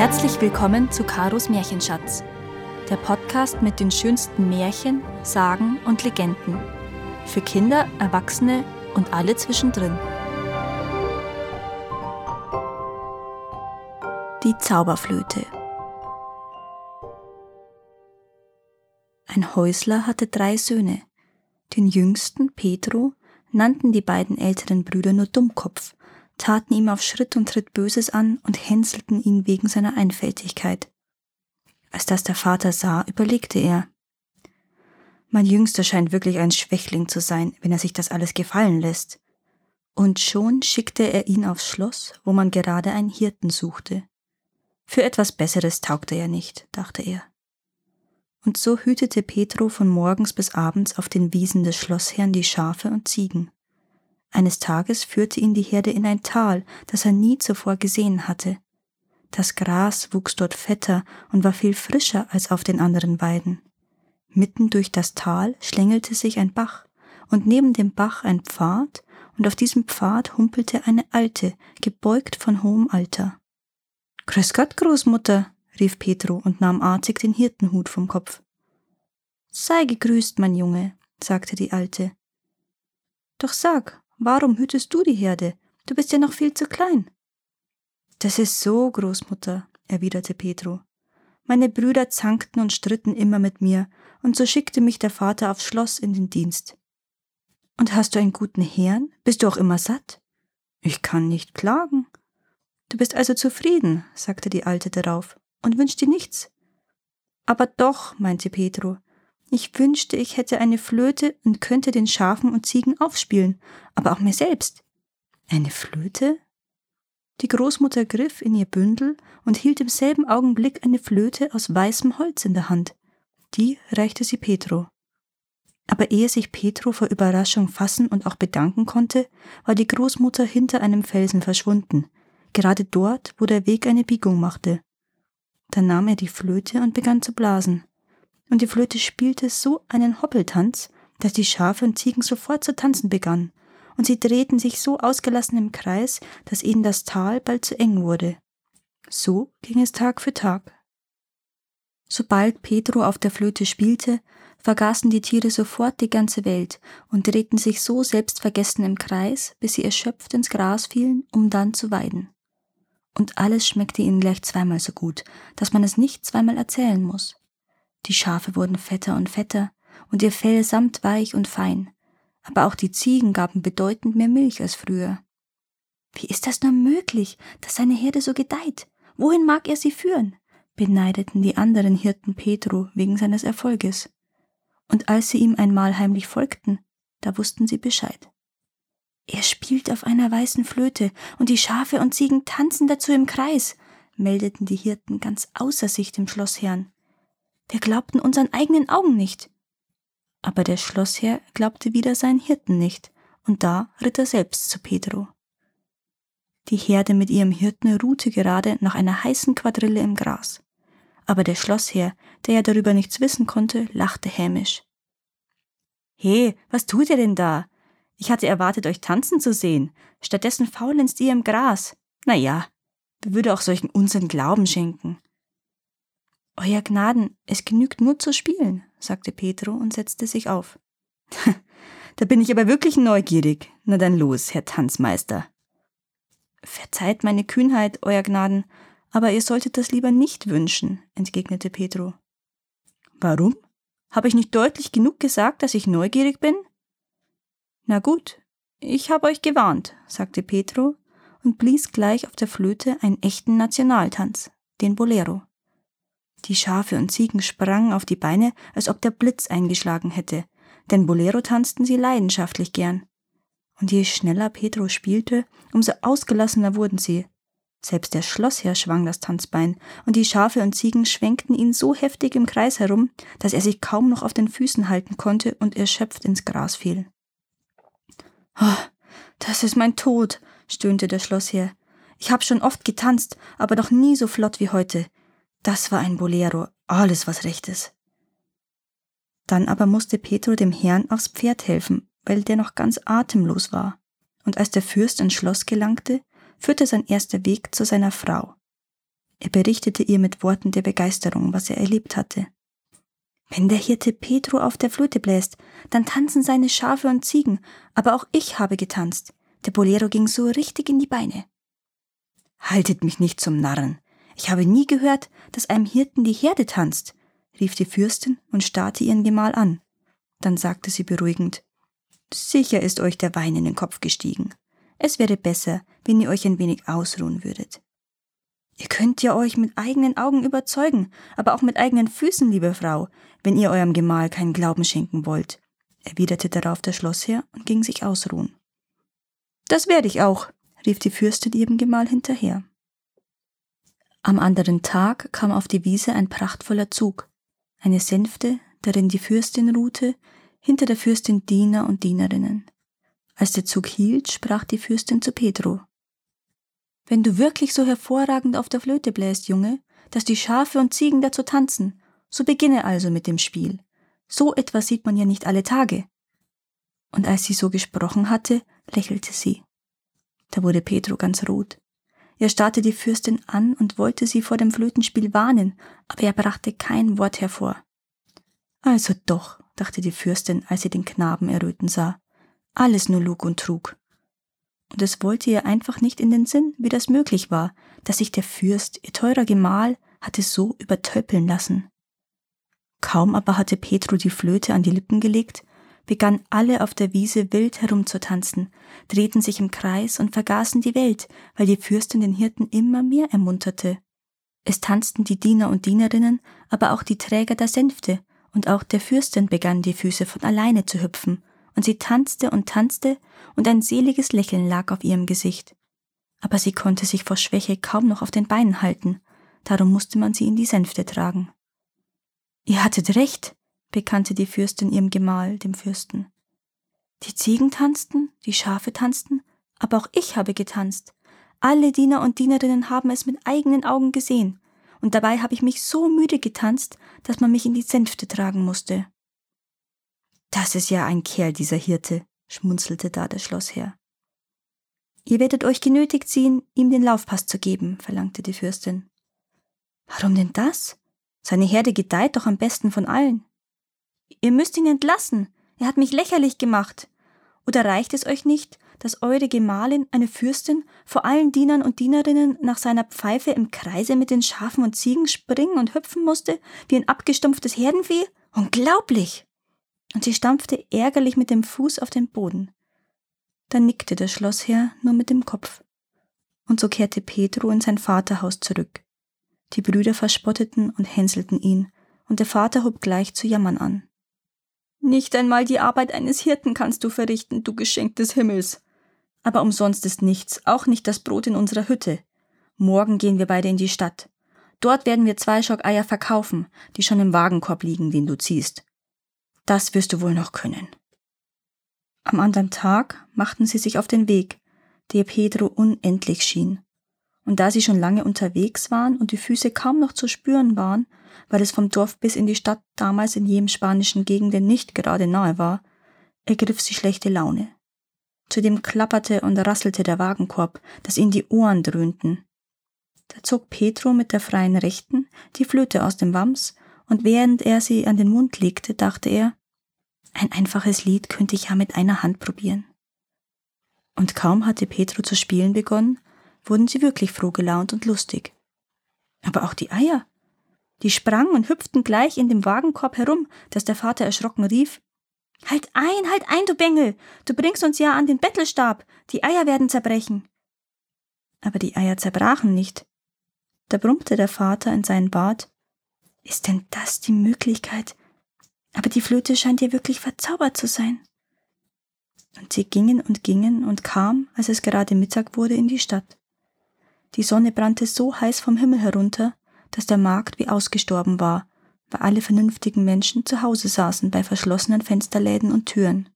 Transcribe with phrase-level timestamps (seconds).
[0.00, 2.24] Herzlich willkommen zu Karos Märchenschatz,
[2.88, 6.58] der Podcast mit den schönsten Märchen, Sagen und Legenden.
[7.26, 9.92] Für Kinder, Erwachsene und alle zwischendrin.
[14.42, 15.44] Die Zauberflöte.
[19.26, 21.02] Ein Häusler hatte drei Söhne.
[21.76, 23.12] Den jüngsten, Petro,
[23.52, 25.94] nannten die beiden älteren Brüder nur Dummkopf,
[26.40, 30.90] taten ihm auf Schritt und Tritt Böses an und hänselten ihn wegen seiner Einfältigkeit.
[31.90, 33.88] Als das der Vater sah, überlegte er.
[35.28, 39.20] Mein Jüngster scheint wirklich ein Schwächling zu sein, wenn er sich das alles gefallen lässt.
[39.94, 44.02] Und schon schickte er ihn aufs Schloss, wo man gerade einen Hirten suchte.
[44.86, 47.22] Für etwas Besseres taugte er nicht, dachte er.
[48.44, 52.88] Und so hütete Petro von morgens bis abends auf den Wiesen des Schlossherrn die Schafe
[52.88, 53.50] und Ziegen.
[54.30, 58.58] Eines Tages führte ihn die Herde in ein Tal, das er nie zuvor gesehen hatte.
[59.30, 63.62] Das Gras wuchs dort fetter und war viel frischer als auf den anderen Weiden.
[64.28, 66.86] Mitten durch das Tal schlängelte sich ein Bach,
[67.28, 69.04] und neben dem Bach ein Pfad,
[69.38, 73.38] und auf diesem Pfad humpelte eine Alte, gebeugt von hohem Alter.
[74.26, 78.42] Grüß Gott, Großmutter, rief Petro und nahm artig den Hirtenhut vom Kopf.
[79.50, 82.12] Sei gegrüßt, mein Junge, sagte die Alte.
[83.38, 85.54] Doch sag, warum hütest du die Herde?
[85.86, 87.10] Du bist ja noch viel zu klein.
[88.20, 90.80] Das ist so, Großmutter, erwiderte Petro.
[91.44, 93.88] Meine Brüder zankten und stritten immer mit mir,
[94.22, 96.76] und so schickte mich der Vater aufs Schloss in den Dienst.
[97.76, 99.10] Und hast du einen guten Herrn?
[99.24, 100.20] Bist du auch immer satt?
[100.82, 102.06] Ich kann nicht klagen.
[102.90, 106.50] Du bist also zufrieden, sagte die Alte darauf und wünscht dir nichts.
[107.46, 108.98] Aber doch, meinte Petro,
[109.50, 113.60] ich wünschte, ich hätte eine Flöte und könnte den Schafen und Ziegen aufspielen,
[113.94, 114.84] aber auch mir selbst.
[115.48, 116.38] Eine Flöte?
[117.40, 122.18] Die Großmutter griff in ihr Bündel und hielt im selben Augenblick eine Flöte aus weißem
[122.18, 122.94] Holz in der Hand.
[123.54, 124.86] Die reichte sie Petro.
[125.88, 129.28] Aber ehe sich Petro vor Überraschung fassen und auch bedanken konnte,
[129.64, 132.06] war die Großmutter hinter einem Felsen verschwunden,
[132.52, 134.80] gerade dort, wo der Weg eine Biegung machte.
[135.70, 137.84] Dann nahm er die Flöte und begann zu blasen.
[138.50, 140.90] Und die Flöte spielte so einen Hoppeltanz,
[141.20, 143.52] dass die Schafe und Ziegen sofort zu tanzen begannen,
[143.96, 148.02] und sie drehten sich so ausgelassen im Kreis, dass ihnen das Tal bald zu eng
[148.02, 148.38] wurde.
[149.08, 150.72] So ging es Tag für Tag.
[152.08, 154.20] Sobald Pedro auf der Flöte spielte,
[154.58, 159.74] vergaßen die Tiere sofort die ganze Welt und drehten sich so selbstvergessen im Kreis, bis
[159.74, 162.30] sie erschöpft ins Gras fielen, um dann zu weiden
[163.20, 165.24] und alles schmeckte ihnen gleich zweimal so gut,
[165.56, 167.36] dass man es nicht zweimal erzählen muss.
[168.06, 169.72] Die Schafe wurden fetter und fetter,
[170.10, 171.90] und ihr Fell samtweich und fein,
[172.42, 175.18] aber auch die Ziegen gaben bedeutend mehr Milch als früher.
[176.14, 178.88] Wie ist das nur möglich, dass seine Herde so gedeiht?
[179.16, 180.36] Wohin mag er sie führen?
[180.76, 184.10] beneideten die anderen Hirten Petro wegen seines Erfolges.
[184.88, 186.78] Und als sie ihm einmal heimlich folgten,
[187.20, 188.30] da wussten sie Bescheid.
[189.26, 193.76] Er spielt auf einer weißen Flöte, und die Schafe und Ziegen tanzen dazu im Kreis,
[194.16, 196.90] meldeten die Hirten ganz außer sich dem Schlossherrn.
[197.70, 199.48] Wir glaubten unseren eigenen Augen nicht.
[200.42, 203.12] Aber der Schlossherr glaubte wieder seinen Hirten nicht,
[203.46, 205.28] und da ritt er selbst zu Pedro.
[206.68, 210.62] Die Herde mit ihrem Hirten ruhte gerade nach einer heißen Quadrille im Gras.
[211.26, 212.14] Aber der Schlossherr,
[212.46, 214.82] der ja darüber nichts wissen konnte, lachte hämisch.
[216.16, 217.66] He, was tut ihr denn da?
[218.16, 219.92] Ich hatte erwartet, euch tanzen zu sehen.
[220.20, 221.96] Stattdessen faulenzt ihr im Gras.
[222.26, 222.66] Na ja,
[223.22, 225.18] wer würde auch solchen Unsinn Glauben schenken?
[226.62, 230.78] Euer Gnaden, es genügt nur zu spielen, sagte Petro und setzte sich auf.
[232.16, 233.72] da bin ich aber wirklich neugierig.
[233.84, 235.46] Na dann los, Herr Tanzmeister.
[236.62, 238.66] Verzeiht meine Kühnheit, Euer Gnaden,
[239.10, 242.12] aber ihr solltet das lieber nicht wünschen, entgegnete Petro.
[243.14, 243.56] Warum?
[244.10, 246.54] Habe ich nicht deutlich genug gesagt, dass ich neugierig bin?
[247.86, 248.38] Na gut,
[248.80, 250.94] ich habe euch gewarnt, sagte Petro
[251.42, 254.50] und blies gleich auf der Flöte einen echten Nationaltanz,
[254.82, 255.40] den Bolero.
[256.44, 260.44] Die Schafe und Ziegen sprangen auf die Beine, als ob der Blitz eingeschlagen hätte,
[260.90, 263.06] denn Bolero tanzten sie leidenschaftlich gern.
[263.80, 267.26] Und je schneller Petro spielte, umso ausgelassener wurden sie.
[267.82, 272.34] Selbst der Schlossherr schwang das Tanzbein, und die Schafe und Ziegen schwenkten ihn so heftig
[272.34, 276.26] im Kreis herum, dass er sich kaum noch auf den Füßen halten konnte und erschöpft
[276.26, 277.06] ins Gras fiel.
[278.60, 278.76] Oh,
[279.38, 281.72] das ist mein Tod, stöhnte der Schlossherr.
[282.18, 285.06] Ich hab schon oft getanzt, aber noch nie so flott wie heute.
[285.62, 287.94] Das war ein Bolero, alles was recht ist.
[289.46, 293.98] Dann aber musste Petro dem Herrn aufs Pferd helfen, weil der noch ganz atemlos war.
[294.44, 296.22] Und als der Fürst ins Schloss gelangte,
[296.58, 298.54] führte sein erster Weg zu seiner Frau.
[299.38, 302.46] Er berichtete ihr mit Worten der Begeisterung, was er erlebt hatte.
[303.48, 305.56] Wenn der Hirte Petro auf der Flöte bläst,
[305.90, 307.58] dann tanzen seine Schafe und Ziegen,
[307.94, 309.34] aber auch ich habe getanzt.
[309.66, 311.44] Der Bolero ging so richtig in die Beine.
[312.60, 313.98] Haltet mich nicht zum Narren.
[314.36, 317.14] Ich habe nie gehört, dass einem Hirten die Herde tanzt,
[317.58, 319.80] rief die Fürstin und starrte ihren Gemahl an.
[320.40, 321.62] Dann sagte sie beruhigend,
[322.32, 324.54] Sicher ist euch der Wein in den Kopf gestiegen.
[324.98, 327.82] Es wäre besser, wenn ihr euch ein wenig ausruhen würdet.
[328.76, 333.08] Ihr könnt ja euch mit eigenen Augen überzeugen, aber auch mit eigenen Füßen, liebe Frau,
[333.42, 335.60] wenn ihr eurem Gemahl keinen Glauben schenken wollt,
[336.04, 338.54] erwiderte darauf der Schlossherr und ging sich ausruhen.
[339.68, 340.48] Das werde ich auch,
[340.86, 342.64] rief die Fürstin ihrem Gemahl hinterher.
[344.22, 347.28] Am anderen Tag kam auf die Wiese ein prachtvoller Zug,
[347.78, 350.14] eine Sänfte, darin die Fürstin ruhte,
[350.60, 352.66] hinter der Fürstin Diener und Dienerinnen.
[353.34, 355.80] Als der Zug hielt, sprach die Fürstin zu Pedro.
[357.06, 359.80] Wenn du wirklich so hervorragend auf der Flöte bläst, Junge,
[360.10, 363.80] dass die Schafe und Ziegen dazu tanzen, so beginne also mit dem Spiel.
[364.28, 366.04] So etwas sieht man ja nicht alle Tage.
[367.10, 368.62] Und als sie so gesprochen hatte,
[368.94, 369.62] lächelte sie.
[370.50, 371.79] Da wurde Pedro ganz rot.
[372.40, 375.78] Er starrte die Fürstin an und wollte sie vor dem Flötenspiel warnen,
[376.08, 377.76] aber er brachte kein Wort hervor.
[378.82, 382.18] Also doch, dachte die Fürstin, als sie den Knaben erröten sah.
[382.74, 383.96] Alles nur Lug und Trug
[384.92, 388.32] und es wollte ihr einfach nicht in den Sinn, wie das möglich war, dass sich
[388.32, 391.88] der Fürst, ihr teurer Gemahl, hatte so übertöpeln lassen.
[393.00, 395.64] Kaum aber hatte Petro die Flöte an die Lippen gelegt,
[396.06, 398.72] begannen alle auf der Wiese wild herumzutanzen,
[399.08, 403.28] drehten sich im Kreis und vergaßen die Welt, weil die Fürstin den Hirten immer mehr
[403.30, 403.98] ermunterte.
[404.64, 408.20] Es tanzten die Diener und Dienerinnen, aber auch die Träger der Sänfte,
[408.52, 411.42] und auch der Fürstin begannen die Füße von alleine zu hüpfen,
[411.76, 413.18] und sie tanzte und tanzte,
[413.56, 415.76] und ein seliges Lächeln lag auf ihrem Gesicht.
[416.40, 419.20] Aber sie konnte sich vor Schwäche kaum noch auf den Beinen halten,
[419.64, 421.50] darum musste man sie in die Sänfte tragen.
[422.64, 423.56] Ihr hattet recht,
[423.90, 426.32] bekannte die Fürstin ihrem Gemahl, dem Fürsten.
[427.22, 429.42] Die Ziegen tanzten, die Schafe tanzten,
[429.78, 431.14] aber auch ich habe getanzt.
[431.60, 434.60] Alle Diener und Dienerinnen haben es mit eigenen Augen gesehen,
[435.00, 438.64] und dabei habe ich mich so müde getanzt, dass man mich in die Sänfte tragen
[438.64, 439.06] musste.
[440.50, 443.94] Das ist ja ein Kerl, dieser Hirte, schmunzelte da der Schlossherr.
[445.24, 449.10] Ihr werdet euch genötigt sehen, ihm den Laufpass zu geben, verlangte die Fürstin.
[450.06, 450.98] Warum denn das?
[451.42, 453.44] Seine Herde gedeiht doch am besten von allen.
[454.40, 455.48] Ihr müsst ihn entlassen.
[455.78, 457.08] Er hat mich lächerlich gemacht.
[457.66, 462.58] Oder reicht es euch nicht, dass eure Gemahlin, eine Fürstin, vor allen Dienern und Dienerinnen
[462.60, 466.96] nach seiner Pfeife im Kreise mit den Schafen und Ziegen springen und hüpfen musste, wie
[466.96, 468.26] ein abgestumpftes Herdenvieh?
[468.54, 469.46] Unglaublich!
[470.14, 472.70] und sie stampfte ärgerlich mit dem Fuß auf den Boden.
[473.68, 475.84] Dann nickte der Schlossherr nur mit dem Kopf.
[476.68, 479.02] Und so kehrte Pedro in sein Vaterhaus zurück.
[479.74, 481.92] Die Brüder verspotteten und hänselten ihn,
[482.28, 484.04] und der Vater hob gleich zu jammern an.
[485.00, 488.82] Nicht einmal die Arbeit eines Hirten kannst du verrichten, du Geschenk des Himmels.
[489.42, 492.18] Aber umsonst ist nichts, auch nicht das Brot in unserer Hütte.
[492.76, 494.28] Morgen gehen wir beide in die Stadt.
[494.80, 496.66] Dort werden wir zwei Schock Eier verkaufen,
[496.96, 498.84] die schon im Wagenkorb liegen, den du ziehst.
[499.66, 500.88] Das wirst du wohl noch können.
[502.24, 504.58] Am anderen Tag machten sie sich auf den Weg,
[505.12, 506.80] der Pedro unendlich schien.
[507.44, 511.06] Und da sie schon lange unterwegs waren und die Füße kaum noch zu spüren waren,
[511.48, 515.26] weil es vom Dorf bis in die Stadt damals in jedem spanischen Gegenden nicht gerade
[515.26, 515.82] nahe war,
[516.44, 517.68] ergriff sie schlechte Laune.
[518.48, 522.44] Zudem klapperte und rasselte der Wagenkorb, dass ihnen die Ohren dröhnten.
[523.28, 526.74] Da zog Pedro mit der freien Rechten die Flöte aus dem Wams,
[527.06, 529.54] und während er sie an den Mund legte, dachte er,
[530.32, 532.84] ein einfaches Lied könnte ich ja mit einer Hand probieren.
[534.16, 536.18] Und kaum hatte Petro zu spielen begonnen,
[536.64, 538.54] wurden sie wirklich froh gelaunt und lustig.
[539.42, 540.26] Aber auch die Eier.
[541.02, 545.00] Die sprangen und hüpften gleich in dem Wagenkorb herum, dass der Vater erschrocken rief
[545.66, 547.16] Halt ein, halt ein, du Bengel.
[547.44, 549.04] Du bringst uns ja an den Bettelstab.
[549.30, 550.48] Die Eier werden zerbrechen.
[551.60, 553.06] Aber die Eier zerbrachen nicht.
[553.88, 555.68] Da brummte der Vater in seinen Bart
[556.42, 558.16] Ist denn das die Möglichkeit,
[558.94, 561.20] aber die Flöte scheint ihr wirklich verzaubert zu sein.
[562.58, 566.38] Und sie gingen und gingen und kamen, als es gerade Mittag wurde, in die Stadt.
[567.34, 569.54] Die Sonne brannte so heiß vom Himmel herunter,
[569.90, 571.68] dass der Markt wie ausgestorben war,
[572.10, 576.28] weil alle vernünftigen Menschen zu Hause saßen bei verschlossenen Fensterläden und Türen.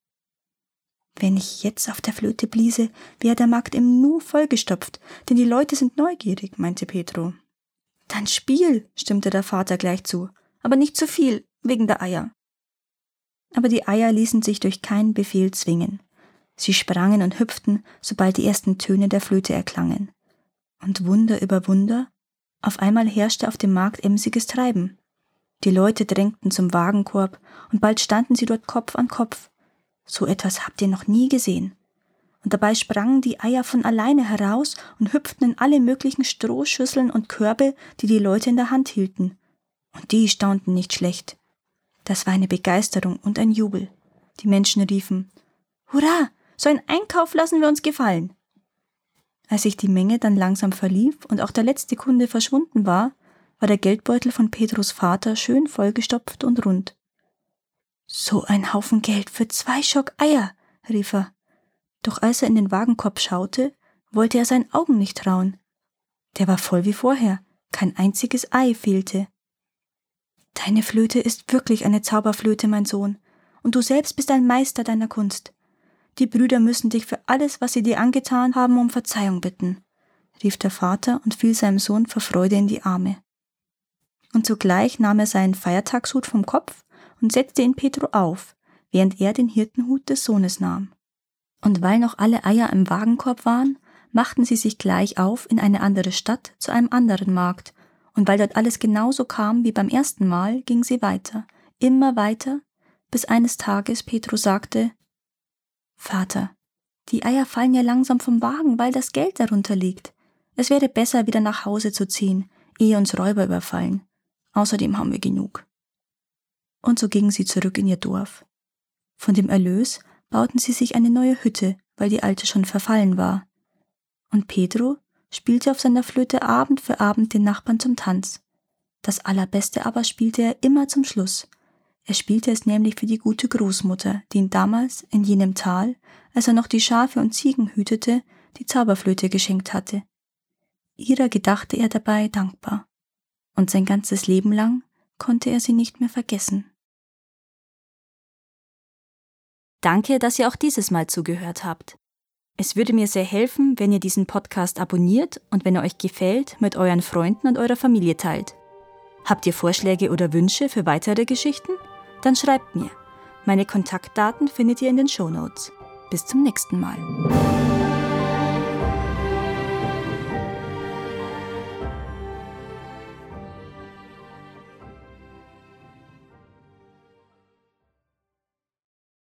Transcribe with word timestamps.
Wenn 1.17 1.37
ich 1.37 1.63
jetzt 1.63 1.89
auf 1.89 2.01
der 2.01 2.13
Flöte 2.13 2.47
bliese, 2.47 2.91
wäre 3.21 3.37
der 3.37 3.47
Markt 3.47 3.75
im 3.75 4.01
Nu 4.01 4.21
vollgestopft, 4.21 5.01
denn 5.29 5.37
die 5.37 5.45
Leute 5.45 5.77
sind 5.77 5.97
neugierig, 5.97 6.59
meinte 6.59 6.87
Petro. 6.87 7.33
Dann 8.09 8.27
spiel, 8.27 8.91
stimmte 8.97 9.31
der 9.31 9.43
Vater 9.43 9.79
gleich 9.79 10.05
zu, 10.05 10.29
aber 10.63 10.77
nicht 10.77 10.97
zu 10.97 11.07
viel, 11.07 11.47
wegen 11.63 11.87
der 11.87 12.03
Eier 12.03 12.31
aber 13.55 13.69
die 13.69 13.87
Eier 13.87 14.13
ließen 14.13 14.43
sich 14.43 14.61
durch 14.61 14.83
keinen 14.83 15.15
Befehl 15.15 15.53
zwingen. 15.53 16.01
Sie 16.57 16.75
sprangen 16.75 17.23
und 17.23 17.39
hüpften, 17.39 17.85
sobald 18.01 18.37
die 18.37 18.47
ersten 18.47 18.79
Töne 18.79 19.09
der 19.09 19.21
Flöte 19.21 19.55
erklangen. 19.55 20.11
Und 20.83 21.07
Wunder 21.07 21.41
über 21.41 21.67
Wunder, 21.67 22.09
Auf 22.65 22.79
einmal 22.79 23.07
herrschte 23.07 23.47
auf 23.47 23.59
dem 23.59 23.75
Markt 23.75 24.03
emsiges 24.03 24.47
Treiben. 24.47 24.97
Die 25.65 25.71
Leute 25.71 26.07
drängten 26.07 26.51
zum 26.51 26.73
Wagenkorb, 26.73 27.39
und 27.71 27.81
bald 27.81 28.01
standen 28.01 28.37
sie 28.37 28.47
dort 28.47 28.67
Kopf 28.67 28.97
an 28.97 29.09
Kopf. 29.09 29.51
So 30.07 30.25
etwas 30.25 30.67
habt 30.67 30.81
ihr 30.81 30.89
noch 30.89 31.07
nie 31.07 31.29
gesehen. 31.29 31.77
Und 32.43 32.55
dabei 32.55 32.75
sprangen 32.75 33.21
die 33.21 33.39
Eier 33.39 33.65
von 33.65 33.85
alleine 33.85 34.27
heraus 34.27 34.77
und 34.99 35.13
hüpften 35.13 35.51
in 35.51 35.59
alle 35.59 35.79
möglichen 35.79 36.25
Strohschüsseln 36.25 37.11
und 37.11 37.29
Körbe, 37.29 37.75
die 38.01 38.07
die 38.07 38.19
Leute 38.19 38.49
in 38.49 38.57
der 38.57 38.71
Hand 38.71 38.89
hielten. 38.89 39.37
Und 39.93 40.11
die 40.11 40.27
staunten 40.29 40.73
nicht 40.73 40.95
schlecht. 40.95 41.37
Das 42.05 42.27
war 42.27 42.33
eine 42.33 42.49
Begeisterung 42.49 43.17
und 43.17 43.39
ein 43.39 43.53
Jubel. 43.53 43.91
Die 44.41 44.49
Menschen 44.49 44.83
riefen 44.83 45.31
Hurra, 45.93 46.31
so 46.57 46.71
ein 46.71 46.81
Einkauf 46.87 47.35
lassen 47.35 47.61
wir 47.61 47.69
uns 47.69 47.83
gefallen. 47.83 48.33
Als 49.49 49.63
sich 49.63 49.77
die 49.77 49.89
Menge 49.89 50.19
dann 50.19 50.37
langsam 50.37 50.73
verlief 50.73 51.25
und 51.27 51.41
auch 51.41 51.51
der 51.51 51.65
letzte 51.65 51.97
Kunde 51.97 52.29
verschwunden 52.29 52.87
war, 52.87 53.13
war 53.59 53.69
der 53.69 53.79
Geldbeutel 53.79 54.33
von 54.33 54.51
Pedros 54.51 54.91
Vater 54.91 55.37
schön 55.37 55.67
vollgestopft 55.67 56.45
und 56.45 56.65
rund. 56.67 56.97
So 58.07 58.45
ein 58.45 58.73
Haufen 58.73 59.01
Geld 59.01 59.31
für 59.31 59.49
zwei 59.49 59.83
Schock 59.83 60.13
Eier, 60.19 60.53
rief 60.89 61.15
er. 61.15 61.33
Doch 62.03 62.21
als 62.21 62.43
er 62.43 62.49
in 62.49 62.55
den 62.55 62.71
Wagenkorb 62.71 63.19
schaute, 63.19 63.73
wollte 64.11 64.39
er 64.39 64.45
seinen 64.45 64.73
Augen 64.73 64.99
nicht 64.99 65.19
trauen. 65.19 65.57
Der 66.39 66.47
war 66.47 66.59
voll 66.59 66.85
wie 66.85 66.93
vorher, 66.93 67.41
kein 67.73 67.97
einziges 67.97 68.53
Ei 68.53 68.75
fehlte. 68.75 69.29
Deine 70.55 70.83
Flöte 70.83 71.21
ist 71.21 71.53
wirklich 71.53 71.87
eine 71.87 72.03
Zauberflöte, 72.03 72.69
mein 72.69 72.85
Sohn, 72.85 73.19
und 73.63 73.75
du 73.75 73.81
selbst 73.81 74.15
bist 74.15 74.31
ein 74.31 74.47
Meister 74.47 74.85
deiner 74.85 75.09
Kunst. 75.09 75.54
Die 76.19 76.27
Brüder 76.27 76.61
müssen 76.61 76.91
dich 76.91 77.07
für 77.07 77.21
alles, 77.27 77.61
was 77.61 77.73
sie 77.73 77.83
dir 77.83 77.99
angetan 77.99 78.55
haben, 78.55 78.79
um 78.79 78.91
Verzeihung 78.91 79.41
bitten, 79.41 79.79
rief 80.43 80.57
der 80.57 80.71
Vater 80.71 81.21
und 81.25 81.35
fiel 81.35 81.55
seinem 81.55 81.79
Sohn 81.79 82.07
vor 82.07 82.23
Freude 82.23 82.57
in 82.57 82.69
die 82.69 82.83
Arme. 82.83 83.17
Und 84.33 84.47
zugleich 84.47 84.99
nahm 84.99 85.19
er 85.19 85.27
seinen 85.27 85.55
Feiertagshut 85.55 86.27
vom 86.27 86.47
Kopf 86.47 86.85
und 87.21 87.33
setzte 87.33 87.63
ihn 87.63 87.75
Petro 87.75 88.09
auf, 88.13 88.57
während 88.91 89.21
er 89.21 89.33
den 89.33 89.49
Hirtenhut 89.49 90.09
des 90.09 90.25
Sohnes 90.25 90.61
nahm. 90.61 90.93
Und 91.63 91.83
weil 91.83 91.99
noch 91.99 92.19
alle 92.19 92.45
Eier 92.45 92.73
im 92.73 92.89
Wagenkorb 92.89 93.45
waren, 93.45 93.79
machten 94.13 94.45
sie 94.45 94.57
sich 94.57 94.79
gleich 94.79 95.19
auf 95.19 95.51
in 95.51 95.59
eine 95.59 95.81
andere 95.81 96.13
Stadt 96.13 96.53
zu 96.59 96.73
einem 96.73 96.89
anderen 96.91 97.35
Markt, 97.35 97.75
und 98.17 98.29
weil 98.29 98.39
dort 98.39 98.55
alles 98.55 98.79
genauso 98.79 99.25
kam 99.25 99.65
wie 99.65 99.73
beim 99.73 99.89
ersten 99.89 100.29
Mal, 100.29 100.63
ging 100.63 100.85
sie 100.85 101.03
weiter, 101.03 101.47
immer 101.81 102.15
weiter, 102.15 102.61
bis 103.11 103.25
eines 103.25 103.57
Tages 103.57 104.05
Petro 104.05 104.37
sagte 104.37 104.93
Vater, 105.97 106.55
die 107.09 107.25
Eier 107.25 107.47
fallen 107.47 107.75
ja 107.75 107.83
langsam 107.83 108.21
vom 108.21 108.41
Wagen, 108.41 108.79
weil 108.79 108.93
das 108.93 109.13
Geld 109.13 109.41
darunter 109.41 109.77
liegt. 109.77 110.15
Es 110.57 110.71
wäre 110.71 110.89
besser, 110.89 111.27
wieder 111.27 111.41
nach 111.41 111.65
Hause 111.65 111.93
zu 111.93 112.07
ziehen, 112.07 112.51
ehe 112.79 112.97
uns 112.97 113.19
Räuber 113.19 113.45
überfallen. 113.45 114.03
Außerdem 114.53 114.97
haben 114.99 115.13
wir 115.13 115.19
genug. 115.19 115.67
Und 116.81 116.99
so 116.99 117.09
gingen 117.09 117.31
sie 117.31 117.45
zurück 117.45 117.79
in 117.79 117.87
ihr 117.87 117.97
Dorf. 117.97 118.45
Von 119.17 119.35
dem 119.35 119.49
Erlös 119.49 120.01
bauten 120.31 120.59
sie 120.59 120.73
sich 120.73 120.95
eine 120.95 121.11
neue 121.11 121.43
Hütte, 121.43 121.77
weil 121.97 122.11
die 122.11 122.23
alte 122.23 122.47
schon 122.47 122.65
verfallen 122.65 123.17
war. 123.17 123.47
Und 124.31 124.49
Pedro 124.49 124.99
spielte 125.31 125.71
auf 125.71 125.81
seiner 125.81 126.03
Flöte 126.03 126.43
Abend 126.43 126.81
für 126.81 127.01
Abend 127.01 127.35
den 127.35 127.43
Nachbarn 127.43 127.81
zum 127.81 127.97
Tanz. 127.97 128.43
Das 129.03 129.21
Allerbeste 129.25 129.87
aber 129.87 130.05
spielte 130.05 130.43
er 130.43 130.63
immer 130.63 130.89
zum 130.89 131.05
Schluss, 131.05 131.49
er 132.07 132.15
spielte 132.15 132.51
es 132.51 132.67
nämlich 132.67 132.97
für 132.99 133.07
die 133.07 133.19
gute 133.19 133.49
Großmutter, 133.49 134.23
die 134.33 134.39
ihn 134.39 134.51
damals 134.51 135.07
in 135.11 135.25
jenem 135.25 135.55
Tal, 135.55 135.97
als 136.35 136.49
er 136.49 136.55
noch 136.55 136.67
die 136.67 136.81
Schafe 136.81 137.19
und 137.19 137.33
Ziegen 137.33 137.69
hütete, 137.69 138.23
die 138.59 138.67
Zauberflöte 138.67 139.31
geschenkt 139.31 139.73
hatte. 139.73 140.03
Ihrer 140.97 141.29
gedachte 141.29 141.77
er 141.77 141.89
dabei 141.89 142.29
dankbar, 142.29 142.87
und 143.57 143.71
sein 143.71 143.85
ganzes 143.85 144.27
Leben 144.27 144.53
lang 144.53 144.83
konnte 145.19 145.51
er 145.51 145.61
sie 145.61 145.73
nicht 145.73 146.01
mehr 146.01 146.11
vergessen. 146.11 146.71
Danke, 149.81 150.19
dass 150.19 150.39
ihr 150.39 150.49
auch 150.49 150.57
dieses 150.57 150.91
Mal 150.91 151.07
zugehört 151.07 151.65
habt. 151.65 151.99
Es 152.57 152.77
würde 152.77 152.93
mir 152.93 153.07
sehr 153.07 153.25
helfen, 153.25 153.79
wenn 153.79 153.93
ihr 153.93 153.99
diesen 154.01 154.27
Podcast 154.27 154.79
abonniert 154.79 155.41
und 155.51 155.65
wenn 155.65 155.77
er 155.77 155.83
euch 155.83 155.99
gefällt, 155.99 156.61
mit 156.61 156.77
euren 156.77 157.03
Freunden 157.03 157.49
und 157.49 157.59
eurer 157.59 157.77
Familie 157.77 158.17
teilt. 158.17 158.55
Habt 159.25 159.47
ihr 159.47 159.53
Vorschläge 159.53 160.11
oder 160.11 160.33
Wünsche 160.33 160.69
für 160.69 160.87
weitere 160.87 161.25
Geschichten? 161.25 161.73
Dann 162.25 162.35
schreibt 162.35 162.75
mir. 162.75 162.91
Meine 163.45 163.67
Kontaktdaten 163.67 164.49
findet 164.49 164.81
ihr 164.81 164.89
in 164.89 164.97
den 164.97 165.09
Show 165.09 165.29
Notes. 165.29 165.71
Bis 166.11 166.25
zum 166.25 166.43
nächsten 166.43 166.81
Mal. 166.81 166.97